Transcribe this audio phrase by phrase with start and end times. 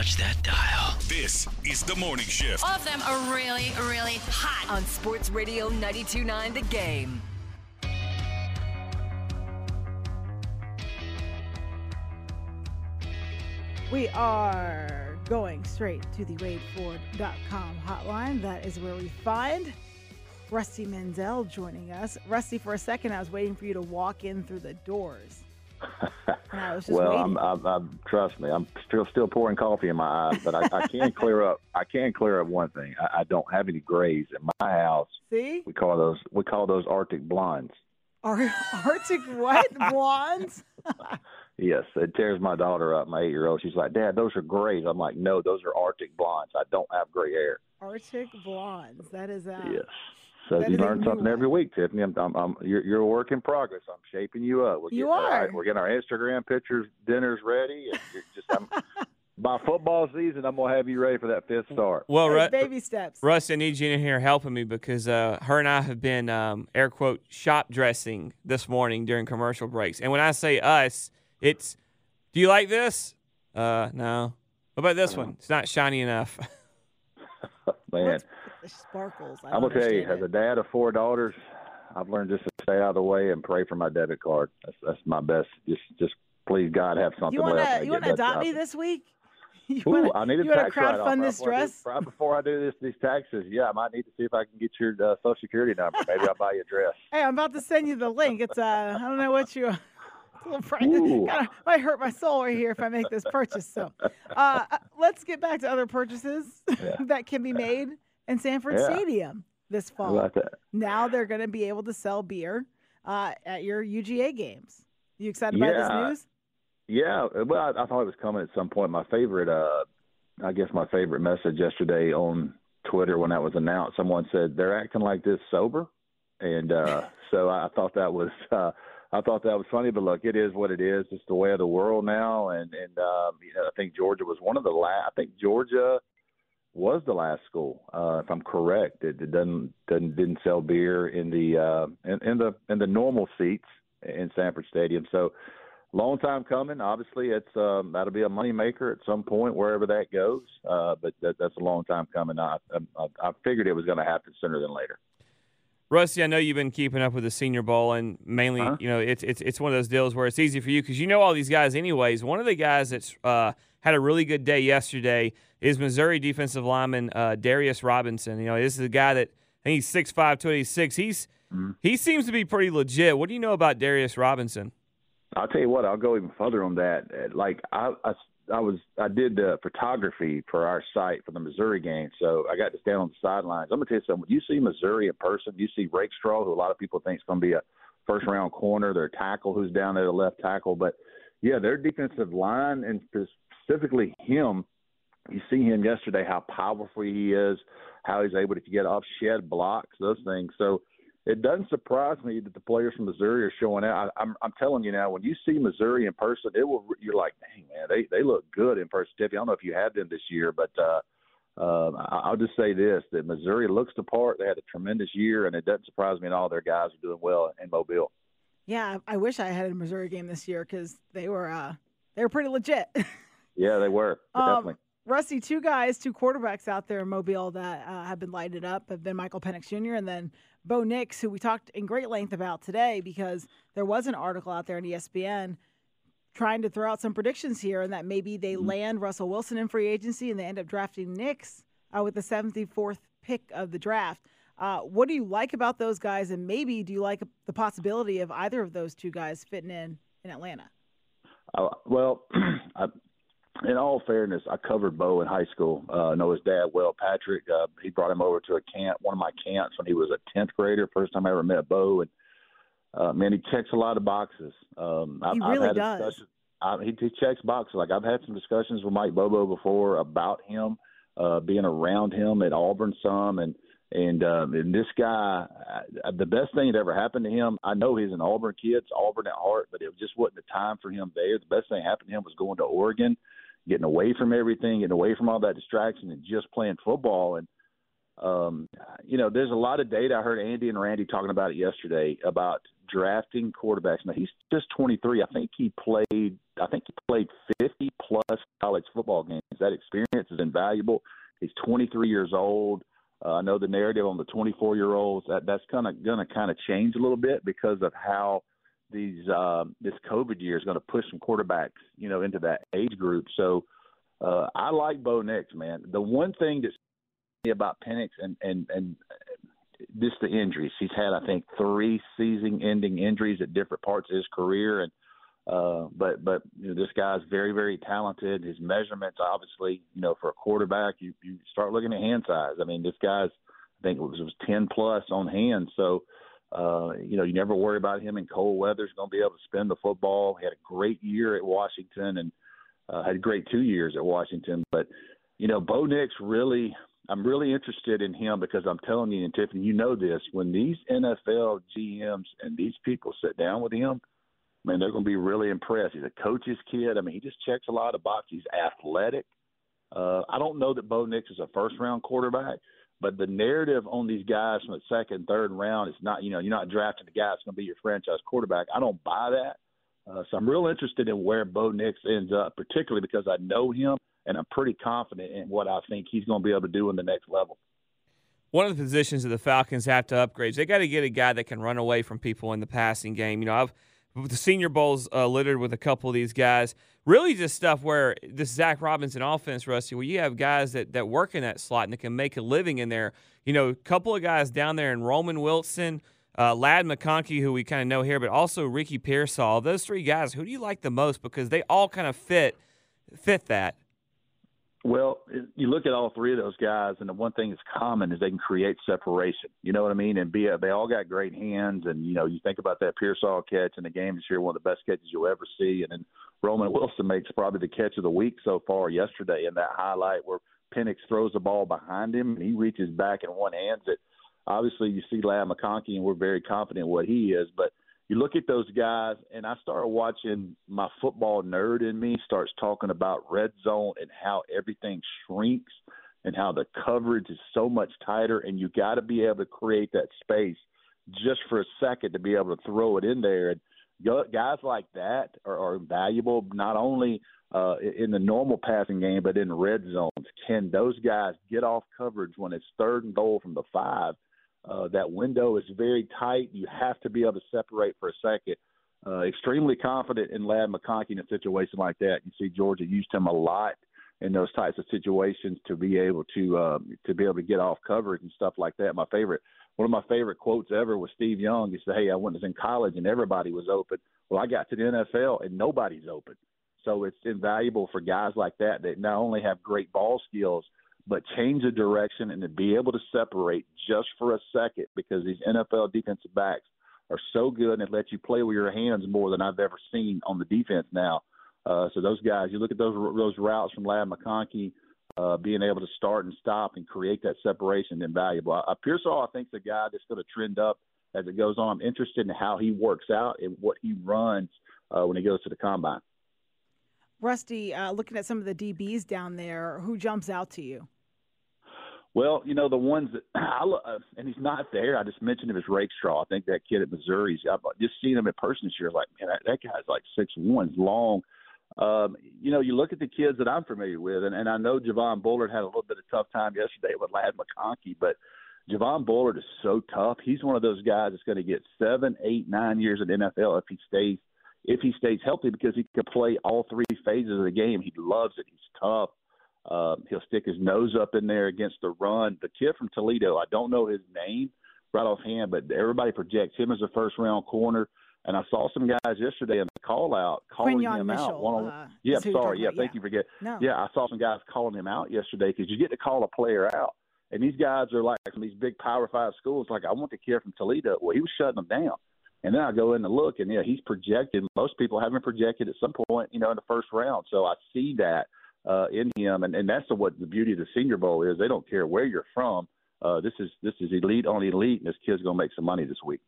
[0.00, 0.96] touch that dial.
[1.08, 2.64] This is the morning shift.
[2.64, 4.74] All of them are really, really hot.
[4.74, 7.20] on Sports Radio 92.9 The Game.
[13.92, 18.40] We are going straight to the WadeFord.com hotline.
[18.40, 19.70] That is where we find
[20.50, 22.16] Rusty Mansell joining us.
[22.26, 25.42] Rusty, for a second, I was waiting for you to walk in through the doors.
[26.52, 27.16] And I was just well.
[27.16, 30.68] I'm, I'm, I'm, trust me, I'm still still pouring coffee in my eyes, but I,
[30.72, 31.60] I can clear up.
[31.76, 32.94] I can clear up one thing.
[33.00, 35.08] I, I don't have any grays in my house.
[35.30, 35.62] See?
[35.64, 37.72] We call those we call those Arctic blondes.
[38.24, 38.52] Ar-
[38.84, 39.66] Arctic what?
[39.90, 40.64] Blondes?
[41.62, 43.06] Yes, it tears my daughter up.
[43.06, 43.60] My eight year old.
[43.62, 44.84] She's like, Dad, those are grays.
[44.88, 46.52] I'm like, No, those are Arctic blondes.
[46.56, 47.58] I don't have gray hair.
[47.82, 49.10] Arctic Blondes.
[49.10, 49.84] That is uh, Yes.
[50.50, 51.28] So That you learn something one.
[51.32, 52.02] every week, Tiffany.
[52.02, 53.82] I'm, I'm, I'm you're, you're a work in progress.
[53.88, 54.82] I'm shaping you up.
[54.82, 55.50] We're You getting our- are.
[55.54, 58.68] we're getting our Instagram pictures, dinners ready, and you're just I'm,
[59.38, 62.04] by football season, I'm gonna have you ready for that fifth start.
[62.08, 63.20] Well, hey, Ru- baby steps.
[63.22, 66.28] Russ, I need you in here helping me because uh, her and I have been
[66.28, 70.00] um, air quote shop dressing this morning during commercial breaks.
[70.00, 71.76] And when I say us, it's
[72.32, 73.14] do you like this?
[73.54, 74.32] Uh, no.
[74.74, 75.36] What about this one?
[75.38, 76.38] It's not shiny enough.
[77.92, 78.20] Man,
[78.68, 79.38] Sparkles?
[79.44, 81.34] I I'm don't gonna tell you, understand as a dad of four daughters,
[81.96, 84.50] I've learned just to stay out of the way and pray for my debit card.
[84.64, 85.48] That's that's my best.
[85.68, 86.14] Just just
[86.48, 87.70] please God have something You want left.
[87.70, 89.02] when to I you want to adopt me this week?
[89.68, 91.82] You Ooh, wanna, I need a you wanna tax write-off crowdfund this I do- dress?
[91.86, 93.44] right before I do this these taxes.
[93.48, 95.96] Yeah, I might need to see if I can get your uh, social security number.
[96.08, 96.92] Maybe I'll buy you a dress.
[97.12, 98.40] Hey, I'm about to send you the link.
[98.40, 99.68] It's uh, I don't know what you.
[100.34, 100.96] It's a little frightening.
[101.22, 101.26] Ooh.
[101.26, 103.66] Kinda, might hurt my soul right here if I make this purchase.
[103.68, 104.08] So, uh,
[104.70, 106.62] uh, let's get back to other purchases
[107.00, 107.90] that can be made
[108.30, 108.94] in Sanford Yeah.
[108.94, 110.30] Stadium this fall.
[110.72, 112.64] Now they're going to be able to sell beer
[113.04, 114.84] uh, at your UGA games.
[115.18, 116.26] You excited about this news?
[116.88, 118.90] Yeah, well, I, I thought it was coming at some point.
[118.90, 119.84] My favorite, uh,
[120.44, 122.54] I guess, my favorite message yesterday on
[122.90, 125.86] Twitter when that was announced, someone said they're acting like this sober,
[126.40, 128.72] and uh, so I thought that was, uh,
[129.12, 129.92] I thought that was funny.
[129.92, 131.04] But look, it is what it is.
[131.12, 134.24] It's the way of the world now, and and um, you know, I think Georgia
[134.24, 135.04] was one of the last.
[135.06, 136.00] I think Georgia
[136.74, 139.02] was the last school, uh, if I'm correct.
[139.02, 142.86] It, it doesn't doesn't didn't sell beer in the uh, in, in the in the
[142.86, 143.64] normal seats
[144.02, 145.04] in Sanford Stadium.
[145.10, 145.32] So
[145.92, 146.80] long time coming.
[146.80, 150.42] Obviously, it's um, that'll be a moneymaker at some point wherever that goes.
[150.68, 152.38] Uh, but that, that's a long time coming.
[152.38, 152.56] I,
[152.96, 154.98] I, I figured it was going to happen sooner than later.
[155.92, 158.76] Rusty, I know you've been keeping up with the Senior Bowl, and mainly, Uh-huh.
[158.78, 161.00] you know, it's it's it's one of those deals where it's easy for you because
[161.00, 162.22] you know all these guys anyways.
[162.22, 166.64] One of the guys that's uh, had a really good day yesterday is Missouri defensive
[166.64, 168.38] lineman uh, Darius Robinson.
[168.38, 169.28] You know, this is a guy that
[169.64, 170.96] I think he's 6'5", 286.
[170.96, 171.70] He's Mm-hmm.
[171.80, 173.18] he seems to be pretty legit.
[173.18, 174.70] What do you know about Darius Robinson?
[175.34, 175.84] I'll tell you what.
[175.84, 177.06] I'll go even further on that.
[177.12, 178.12] Uh, Like I, I,
[178.54, 182.56] I was, I did uh, photography for our site for the Missouri game, so I
[182.56, 183.70] got to stand on the sidelines.
[183.72, 184.20] I'm gonna tell you something.
[184.20, 187.16] When you see Missouri in person, you see Rakestraw, who a lot of people think
[187.18, 187.62] is going to be a
[188.06, 188.94] first round corner.
[188.94, 190.94] Their tackle, who's down there, the left tackle, but
[191.42, 193.00] yeah, their defensive line and
[193.62, 194.64] specifically him.
[195.30, 197.58] You see him yesterday, how powerful he is,
[198.04, 200.50] how he's able to get off shed blocks, those things.
[200.58, 200.80] So
[201.26, 204.10] it doesn't surprise me that the players from Missouri are showing out.
[204.16, 206.84] I, I'm, I'm telling you now, when you see Missouri in person, it will.
[207.00, 209.12] You're like, dang man, they they look good in person.
[209.18, 211.00] Tiffany, I don't know if you had them this year, but uh,
[211.60, 214.38] uh, I'll just say this: that Missouri looks the part.
[214.38, 216.48] They had a tremendous year, and it doesn't surprise me at all.
[216.48, 218.10] Their guys are doing well in Mobile.
[218.66, 221.74] Yeah, I I wish I had a Missouri game this year because they were uh,
[222.16, 222.88] they were pretty legit.
[223.60, 224.74] Yeah, they were Um, definitely.
[225.04, 228.88] Rusty, two guys, two quarterbacks out there in Mobile that uh, have been lighted up
[228.88, 229.94] have been Michael Penix Jr.
[229.94, 230.32] and then
[230.64, 234.50] Bo Nix, who we talked in great length about today because there was an article
[234.50, 235.58] out there on ESPN
[236.32, 239.68] trying to throw out some predictions here and that maybe they land Russell Wilson in
[239.68, 241.62] free agency and they end up drafting Nix
[241.94, 244.22] uh, with the 74th pick of the draft.
[244.56, 248.20] Uh, what do you like about those guys, and maybe do you like the possibility
[248.20, 250.70] of either of those two guys fitting in in Atlanta?
[251.54, 252.24] Uh, well,
[252.76, 252.86] I,
[253.68, 255.84] in all fairness, I covered Bo in high school.
[255.88, 257.44] Uh, I know his dad well, Patrick.
[257.52, 260.10] Uh, he brought him over to a camp, one of my camps when he was
[260.10, 260.88] a tenth grader.
[260.92, 262.10] First time I ever met Bo, and
[262.94, 264.52] uh, man, he checks a lot of boxes.
[264.76, 266.22] Um, I've, He I've really had does.
[266.62, 267.74] I, he, he checks boxes.
[267.74, 270.76] Like I've had some discussions with Mike Bobo before about him,
[271.16, 273.54] uh, being around him at Auburn some, and
[273.92, 275.46] and um, and this guy,
[276.04, 277.58] uh, the best thing that ever happened to him.
[277.64, 280.42] I know he's an Auburn kid, it's Auburn at heart, but it just wasn't the
[280.52, 281.38] time for him there.
[281.38, 283.16] The best thing that happened to him was going to Oregon,
[283.68, 287.36] getting away from everything, getting away from all that distraction, and just playing football.
[287.36, 287.48] And
[288.22, 288.68] um,
[289.04, 290.16] you know, there's a lot of data.
[290.16, 292.60] I heard Andy and Randy talking about it yesterday about
[292.92, 294.04] drafting quarterbacks.
[294.04, 295.22] Now he's just 23.
[295.22, 297.28] I think he played I think he played
[297.60, 299.42] 50 plus college football games.
[299.58, 301.02] That experience is invaluable.
[301.40, 302.82] He's 23 years old.
[303.24, 306.26] Uh, I know the narrative on the 24 year olds that that's kind of going
[306.26, 308.42] to kind of change a little bit because of how
[308.92, 312.66] these uh, this COVID year is going to push some quarterbacks, you know, into that
[312.74, 313.26] age group.
[313.36, 313.64] So
[314.20, 315.82] uh, I like Bo Nix, man.
[315.90, 316.74] The one thing that's
[317.50, 318.96] about Penix and and and
[319.98, 320.72] just the injuries.
[320.78, 324.92] He's had, I think, three season-ending injuries at different parts of his career, and
[325.46, 328.44] uh, but but you know, this guy's very very talented.
[328.44, 332.56] His measurements, obviously, you know, for a quarterback, you you start looking at hand size.
[332.60, 336.02] I mean, this guy's, I think it was, it was ten plus on hand, so.
[336.52, 338.86] Uh, you know, you never worry about him in cold weather.
[338.86, 340.36] He's going to be able to spin the football.
[340.38, 342.32] He had a great year at Washington and
[342.88, 344.64] uh, had a great two years at Washington.
[344.72, 344.88] But,
[345.38, 346.74] you know, Bo Nix really,
[347.08, 350.50] I'm really interested in him because I'm telling you, and Tiffany, you know this, when
[350.50, 354.00] these NFL GMs and these people sit down with him,
[354.64, 355.94] man, they're going to be really impressed.
[355.94, 356.98] He's a coach's kid.
[356.98, 358.28] I mean, he just checks a lot of boxes.
[358.30, 359.24] He's athletic.
[359.94, 362.58] Uh, I don't know that Bo Nix is a first round quarterback,
[363.00, 366.38] but the narrative on these guys from the second, third round is not, you know,
[366.38, 368.66] you're not drafting the guy that's going to be your franchise quarterback.
[368.74, 369.56] I don't buy that.
[370.10, 373.70] Uh, so I'm real interested in where Bo Nix ends up, particularly because I know
[373.70, 376.68] him and I'm pretty confident in what I think he's going to be able to
[376.68, 377.58] do in the next level.
[378.50, 381.08] One of the positions that the Falcons have to upgrade, they got to get a
[381.08, 383.40] guy that can run away from people in the passing game.
[383.40, 383.72] You know, I've
[384.16, 386.74] the Senior Bowl's uh, littered with a couple of these guys.
[387.06, 391.08] Really, just stuff where this Zac Robinson offense, Rusty, where you have guys that that
[391.08, 393.12] work in that slot and that can make a living in there.
[393.44, 396.02] You know, a couple of guys down there in Roman Wilson.
[396.38, 399.60] Uh, Ladd McConkey, who we kind of know here, but also Ricky Pearsall.
[399.60, 401.22] Those three guys, who do you like the most?
[401.22, 402.56] Because they all kind of fit
[403.16, 403.76] fit that.
[404.82, 405.18] Well,
[405.56, 408.20] you look at all three of those guys, and the one thing that's common is
[408.20, 409.50] they can create separation.
[409.62, 410.16] You know what I mean?
[410.16, 412.96] And be a, they all got great hands, and you know you think about that
[412.96, 415.82] Pearsall catch in the game this year, one of the best catches you'll ever see,
[415.82, 416.04] and then
[416.42, 420.20] Roman Wilson makes probably the catch of the week so far yesterday in that highlight
[420.24, 420.38] where
[420.74, 423.98] Penix throws the ball behind him and he reaches back and one hands it.
[424.46, 427.72] Obviously, you see Ladd McConkey, and we're very confident what he is, but
[428.10, 432.50] you look at those guys, and I started watching my football nerd in me starts
[432.58, 435.72] talking about red zone and how everything shrinks
[436.24, 439.46] and how the coverage is so much tighter, and you got to be able to
[439.46, 440.56] create that space
[441.24, 443.50] just for a second to be able to throw it in there.
[443.50, 443.60] And
[444.32, 447.20] guys like that are, are valuable not only
[447.54, 450.26] uh, in the normal passing game, but in red zones.
[450.48, 454.16] Can those guys get off coverage when it's third and goal from the five?
[454.68, 456.50] Uh, that window is very tight.
[456.52, 458.56] You have to be able to separate for a second.
[459.06, 462.18] Uh, extremely confident in Ladd McConkey in a situation like that.
[462.24, 463.74] You see Georgia used him a lot
[464.20, 467.60] in those types of situations to be able to um, to be able to get
[467.60, 468.94] off coverage and stuff like that.
[468.94, 469.40] My favorite,
[469.76, 471.70] one of my favorite quotes ever was Steve Young.
[471.70, 473.96] He said, "Hey, I went in college and everybody was open.
[474.28, 476.34] Well, I got to the NFL and nobody's open."
[476.84, 480.64] So it's invaluable for guys like that that not only have great ball skills
[481.06, 485.24] but change the direction and to be able to separate just for a second because
[485.24, 486.62] these NFL defensive backs
[487.10, 490.20] are so good and let you play with your hands more than I've ever seen
[490.26, 491.22] on the defense now.
[491.66, 494.72] Uh, so those guys, you look at those those routes from Ladd McConkey,
[495.16, 498.62] uh, being able to start and stop and create that separation, invaluable.
[498.66, 500.78] Uh, Pearsall, I think, is a guy that's going to trend up
[501.14, 501.80] as it goes on.
[501.80, 504.48] I'm interested in how he works out and what he runs
[504.90, 506.00] uh, when he goes to the combine.
[507.20, 510.88] Rusty, uh, looking at some of the DBs down there, who jumps out to you?
[512.12, 514.98] Well, you know the ones that I uh, and he's not there.
[514.98, 516.22] I just mentioned him as Rakestraw.
[516.22, 517.40] I think that kid at Missouri.
[517.50, 518.90] I've just seen him in person this year.
[518.90, 521.22] Like, man, that, that guy's like six one, long.
[521.78, 524.56] Um, you know, you look at the kids that I'm familiar with, and, and I
[524.56, 528.16] know Javon Bullard had a little bit of tough time yesterday with Ladd McConkey, but
[528.68, 530.18] Javon Bullard is so tough.
[530.24, 533.58] He's one of those guys that's going to get seven, eight, nine years in NFL
[533.58, 534.18] if he stays
[534.64, 537.80] if he stays healthy because he can play all three phases of the game.
[537.80, 538.46] He loves it.
[538.48, 539.10] He's tough.
[539.70, 542.38] Um, he'll stick his nose up in there against the run.
[542.40, 544.50] The kid from Toledo, I don't know his name
[544.92, 547.88] right offhand, but everybody projects him as a first round corner.
[548.26, 551.40] And I saw some guys yesterday in the call out calling him Mitchell, out.
[551.42, 552.58] One on, uh, yeah, who sorry.
[552.58, 552.94] Yeah, talking thank about.
[552.94, 553.26] you for getting.
[553.40, 553.58] No.
[553.62, 556.28] Yeah, I saw some guys calling him out yesterday because you get to call a
[556.28, 556.94] player out.
[557.30, 559.68] And these guys are like from these big Power Five schools.
[559.70, 560.98] Like I want the kid from Toledo.
[561.00, 561.92] Well, he was shutting them down.
[562.42, 564.44] And then I go in and look, and yeah, he's projected.
[564.56, 567.26] Most people haven't projected at some point, you know, in the first round.
[567.30, 568.26] So I see that
[568.68, 571.38] uh, in him, and, and that's the, what the beauty of the Senior Bowl is.
[571.38, 572.66] They don't care where you're from.
[573.02, 575.84] Uh, this is this is elite on elite, and this kid's gonna make some money
[575.84, 576.20] this week.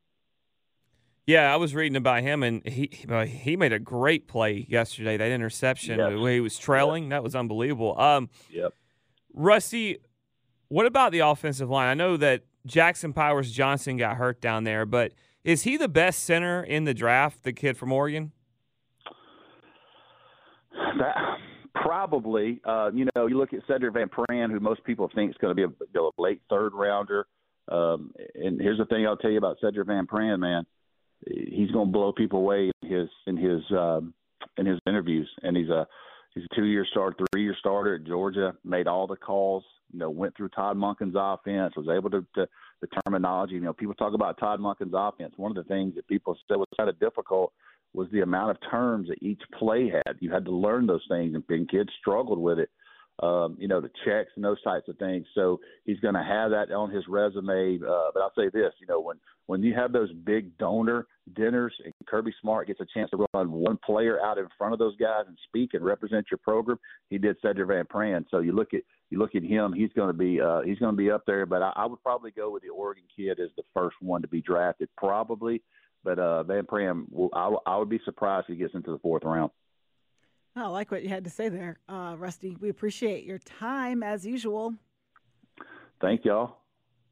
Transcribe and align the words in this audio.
Yeah, 1.27 1.53
I 1.53 1.57
was 1.57 1.75
reading 1.75 1.97
about 1.97 2.23
him, 2.23 2.43
and 2.43 2.67
he 2.67 2.91
he 3.27 3.57
made 3.57 3.73
a 3.73 3.79
great 3.79 4.27
play 4.27 4.67
yesterday. 4.69 5.17
That 5.17 5.31
interception, 5.31 5.99
Yes. 5.99 6.11
the 6.13 6.19
way 6.21 6.35
he 6.35 6.41
was 6.41 6.59
trailing, 6.59 7.11
that 7.11 7.23
was 7.23 7.35
unbelievable. 7.35 7.99
Um, 7.99 8.29
Yep. 8.51 8.73
Rusty, 9.35 9.99
what 10.69 10.85
about 10.87 11.13
the 11.13 11.21
offensive 11.21 11.71
line? 11.71 11.89
I 11.89 11.95
know 11.95 12.17
that 12.17 12.43
Jackson 12.67 13.13
Powers 13.13 13.51
Johnson 13.53 13.97
got 13.97 14.17
hurt 14.17 14.41
down 14.41 14.65
there, 14.65 14.85
but 14.85 15.13
is 15.45 15.63
he 15.63 15.77
the 15.77 15.89
best 15.89 16.25
center 16.25 16.63
in 16.63 16.85
the 16.85 16.95
draft? 16.95 17.43
The 17.43 17.53
kid 17.53 17.77
from 17.77 17.93
Oregon. 17.93 18.33
Probably. 21.75 22.61
Uh, 22.65 22.91
you 22.95 23.07
know, 23.15 23.27
you 23.27 23.37
look 23.37 23.53
at 23.53 23.67
Sedrick 23.67 23.95
Van 23.95 24.09
Pran, 24.09 24.51
who 24.51 24.61
most 24.61 24.85
people 24.85 25.11
think 25.15 25.31
is 25.31 25.37
going 25.39 25.51
to 25.51 25.55
be 25.55 25.63
a, 25.63 25.69
you 25.69 25.87
know, 25.95 26.13
a 26.17 26.23
late 26.23 26.41
third 26.49 26.75
rounder. 26.75 27.27
Um, 27.69 28.13
and 28.35 28.61
here's 28.61 28.79
the 28.79 28.85
thing 28.87 29.07
I'll 29.07 29.17
tell 29.17 29.31
you 29.31 29.39
about 29.39 29.59
Sedrick 29.63 29.87
Van 29.87 30.07
Pran, 30.07 30.39
man. 30.39 30.65
He's 31.27 31.71
going 31.71 31.89
to 31.89 31.93
blow 31.93 32.13
people 32.13 32.41
away 32.41 32.71
in 32.83 32.91
his 32.91 33.09
in 33.27 33.37
his 33.37 33.63
um, 33.71 34.13
in 34.59 34.67
his 34.67 34.79
interviews, 34.87 35.29
and 35.43 35.57
he's 35.57 35.69
a 35.69 35.87
he's 36.35 36.45
a 36.51 36.55
two 36.55 36.65
year 36.65 36.87
starter, 36.91 37.25
three 37.33 37.45
year 37.45 37.57
starter 37.59 37.95
at 37.95 38.05
Georgia. 38.05 38.55
Made 38.65 38.89
all 38.89 39.07
the 39.07 39.17
calls. 39.17 39.65
You 39.93 39.99
know, 39.99 40.11
went 40.11 40.37
through 40.37 40.49
Todd 40.51 40.77
Monken's 40.77 41.15
offense. 41.17 41.75
Was 41.77 41.89
able 41.89 42.11
to, 42.11 42.25
to 42.35 42.49
the 42.81 42.89
terminology. 43.05 43.55
You 43.55 43.61
know, 43.61 43.73
people 43.73 43.95
talk 43.95 44.15
about 44.15 44.39
Todd 44.39 44.61
Monken's 44.61 44.95
offense. 44.95 45.35
One 45.37 45.51
of 45.51 45.57
the 45.57 45.69
things 45.69 45.95
that 45.95 46.09
people 46.09 46.37
said 46.49 46.57
was 46.57 46.69
kind 46.77 46.89
of 46.89 46.99
difficult 46.99 47.53
was 47.95 48.09
the 48.11 48.23
amount 48.23 48.51
of 48.51 48.57
terms 48.71 49.09
that 49.09 49.23
each 49.23 49.43
play 49.59 49.91
had. 49.91 50.17
You 50.21 50.31
had 50.31 50.45
to 50.47 50.51
learn 50.51 50.87
those 50.87 51.05
things, 51.09 51.35
and, 51.35 51.45
and 51.49 51.69
kids 51.69 51.91
struggled 52.01 52.39
with 52.39 52.59
it. 52.59 52.71
Um, 53.23 53.57
you 53.61 53.69
know, 53.69 53.81
the 53.81 53.91
checks 54.05 54.31
and 54.35 54.45
those 54.45 54.61
types 54.63 54.89
of 54.89 54.99
things. 54.99 55.27
So 55.37 55.61
he's 55.85 56.01
going 56.01 56.15
to 56.15 56.25
have 56.25 56.51
that 56.51 56.73
on 56.73 56.91
his 56.91 57.05
resume. 57.09 57.77
Uh, 57.77 58.11
but 58.13 58.21
I'll 58.21 58.33
say 58.37 58.51
this, 58.53 58.73
you 58.81 58.87
know, 58.89 59.01
when 59.01 59.17
when 59.47 59.63
you 59.63 59.75
have 59.75 59.93
those 59.93 60.13
big 60.13 60.57
donor 60.59 61.07
dinners 61.35 61.75
and 61.85 61.93
Kirby 62.07 62.33
Smart 62.41 62.67
gets 62.67 62.81
a 62.81 62.87
chance 62.93 63.11
to 63.11 63.27
run 63.35 63.53
one 63.53 63.79
player 63.85 64.21
out 64.21 64.39
in 64.39 64.47
front 64.59 64.73
of 64.73 64.79
those 64.79 64.97
guys 64.97 65.25
and 65.29 65.37
speak 65.47 65.75
and 65.75 65.85
represent 65.85 66.27
your 66.31 66.39
program, 66.39 66.79
he 67.11 67.19
did 67.19 67.41
Sedrick 67.43 67.69
Van 67.69 67.85
Pran. 67.85 68.25
So 68.31 68.39
you 68.39 68.53
look 68.53 68.75
at 68.75 68.83
you 69.11 69.19
look 69.19 69.35
at 69.35 69.45
him, 69.45 69.73
he's 69.73 69.93
going 69.95 70.09
to 70.09 70.19
be 70.19 70.41
uh, 70.41 70.63
he's 70.63 70.79
going 70.79 70.93
to 70.93 70.97
be 70.97 71.11
up 71.11 71.23
there. 71.27 71.47
But 71.47 71.63
I, 71.63 71.73
I 71.77 71.87
would 71.87 72.03
probably 72.03 72.33
go 72.33 72.51
with 72.51 72.63
the 72.63 72.71
Oregon 72.71 73.05
kid 73.17 73.39
as 73.39 73.51
the 73.57 73.63
first 73.75 73.97
one 74.01 74.23
to 74.23 74.29
be 74.29 74.41
drafted, 74.41 74.89
probably. 74.97 75.63
But 76.05 76.19
uh, 76.19 76.43
Van 76.43 76.65
Pran, 76.65 77.05
will, 77.13 77.31
I 77.33 77.77
would 77.77 77.89
be 77.89 78.01
surprised 78.05 78.47
if 78.49 78.55
he 78.55 78.63
gets 78.63 78.75
into 78.75 78.91
the 78.91 78.99
fourth 78.99 79.23
round. 79.25 79.53
Oh, 80.55 80.65
I 80.65 80.67
like 80.69 80.91
what 80.91 81.03
you 81.03 81.09
had 81.09 81.25
to 81.25 81.31
say 81.31 81.49
there, 81.49 81.79
uh, 81.89 82.15
Rusty. 82.19 82.57
We 82.61 82.69
appreciate 82.69 83.25
your 83.25 83.39
time 83.39 84.03
as 84.03 84.27
usual. 84.27 84.75
Thank 86.01 86.25
y'all. 86.25 86.57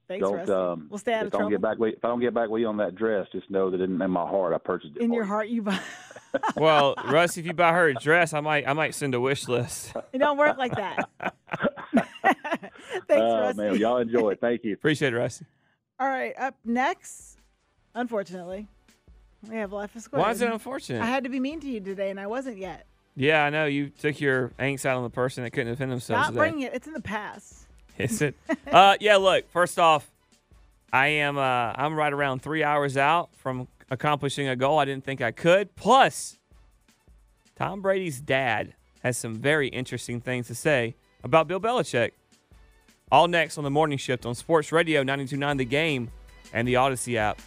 Thanks, 0.08 0.22
don't, 0.26 0.34
Rusty. 0.36 0.52
Um, 0.52 0.86
we'll 0.90 0.98
stay 0.98 1.14
out 1.14 1.20
if 1.20 1.26
of 1.28 1.32
don't 1.32 1.38
trouble. 1.42 1.50
Get 1.52 1.62
back 1.62 1.78
with, 1.78 1.94
if 1.94 2.04
I 2.04 2.08
don't 2.08 2.20
get 2.20 2.34
back 2.34 2.48
with 2.50 2.60
you 2.60 2.66
on 2.66 2.76
that 2.78 2.96
dress, 2.96 3.28
just 3.32 3.48
know 3.50 3.70
that 3.70 3.80
in, 3.80 4.00
in 4.02 4.10
my 4.10 4.26
heart 4.28 4.52
I 4.52 4.58
purchased 4.58 4.96
it. 4.96 5.02
In 5.02 5.08
for 5.08 5.14
your 5.14 5.22
you. 5.24 5.28
heart, 5.28 5.48
you 5.48 5.62
buy. 5.62 5.78
Well, 6.56 6.94
Russ, 7.08 7.36
if 7.38 7.44
you 7.46 7.52
buy 7.54 7.72
her 7.72 7.88
a 7.88 7.94
dress, 7.94 8.34
I 8.34 8.40
might 8.40 8.68
I 8.68 8.72
might 8.72 8.94
send 8.94 9.16
a 9.16 9.20
wish 9.20 9.48
list. 9.48 9.92
it 10.12 10.18
don't 10.18 10.38
work 10.38 10.58
like 10.58 10.70
that. 10.76 11.08
Thanks, 12.22 13.08
Oh 13.10 13.40
Rusty. 13.40 13.56
man, 13.60 13.76
y'all 13.76 13.96
enjoy 13.98 14.30
it. 14.30 14.40
Thank 14.40 14.62
you. 14.64 14.74
Appreciate 14.74 15.12
it, 15.12 15.16
Rusty. 15.16 15.46
All 15.98 16.08
right, 16.08 16.32
up 16.38 16.54
next, 16.64 17.36
unfortunately, 17.96 18.68
we 19.48 19.56
have 19.56 19.72
Life 19.72 19.96
is 19.96 20.04
Square. 20.04 20.22
Why 20.22 20.30
is 20.30 20.40
it 20.40 20.52
unfortunate? 20.52 21.02
I 21.02 21.06
had 21.06 21.24
to 21.24 21.30
be 21.30 21.40
mean 21.40 21.58
to 21.60 21.68
you 21.68 21.80
today, 21.80 22.10
and 22.10 22.20
I 22.20 22.28
wasn't 22.28 22.58
yet. 22.58 22.86
Yeah, 23.16 23.44
I 23.44 23.50
know 23.50 23.66
you 23.66 23.90
took 23.90 24.20
your 24.20 24.50
angst 24.58 24.86
out 24.86 24.96
on 24.96 25.02
the 25.02 25.10
person 25.10 25.44
that 25.44 25.50
couldn't 25.50 25.72
defend 25.72 25.92
themselves 25.92 26.20
Not 26.20 26.26
today. 26.28 26.38
bringing 26.38 26.62
it. 26.62 26.74
It's 26.74 26.86
in 26.86 26.92
the 26.94 27.00
past. 27.00 27.66
Is 27.98 28.22
it? 28.22 28.34
uh, 28.72 28.96
yeah. 29.00 29.16
Look, 29.16 29.50
first 29.50 29.78
off, 29.78 30.10
I 30.92 31.08
am 31.08 31.36
uh, 31.36 31.72
I'm 31.74 31.94
right 31.94 32.12
around 32.12 32.40
three 32.42 32.62
hours 32.64 32.96
out 32.96 33.34
from 33.36 33.68
accomplishing 33.90 34.48
a 34.48 34.56
goal 34.56 34.78
I 34.78 34.84
didn't 34.84 35.04
think 35.04 35.20
I 35.20 35.32
could. 35.32 35.74
Plus, 35.76 36.38
Tom 37.56 37.82
Brady's 37.82 38.20
dad 38.20 38.74
has 39.02 39.16
some 39.16 39.34
very 39.34 39.68
interesting 39.68 40.20
things 40.20 40.46
to 40.46 40.54
say 40.54 40.94
about 41.22 41.48
Bill 41.48 41.60
Belichick. 41.60 42.12
All 43.12 43.26
next 43.28 43.58
on 43.58 43.64
the 43.64 43.70
morning 43.70 43.98
shift 43.98 44.24
on 44.24 44.34
Sports 44.34 44.70
Radio 44.72 45.02
92.9 45.02 45.58
The 45.58 45.64
Game 45.64 46.10
and 46.52 46.66
the 46.66 46.74
Audacy 46.74 47.16
app. 47.16 47.40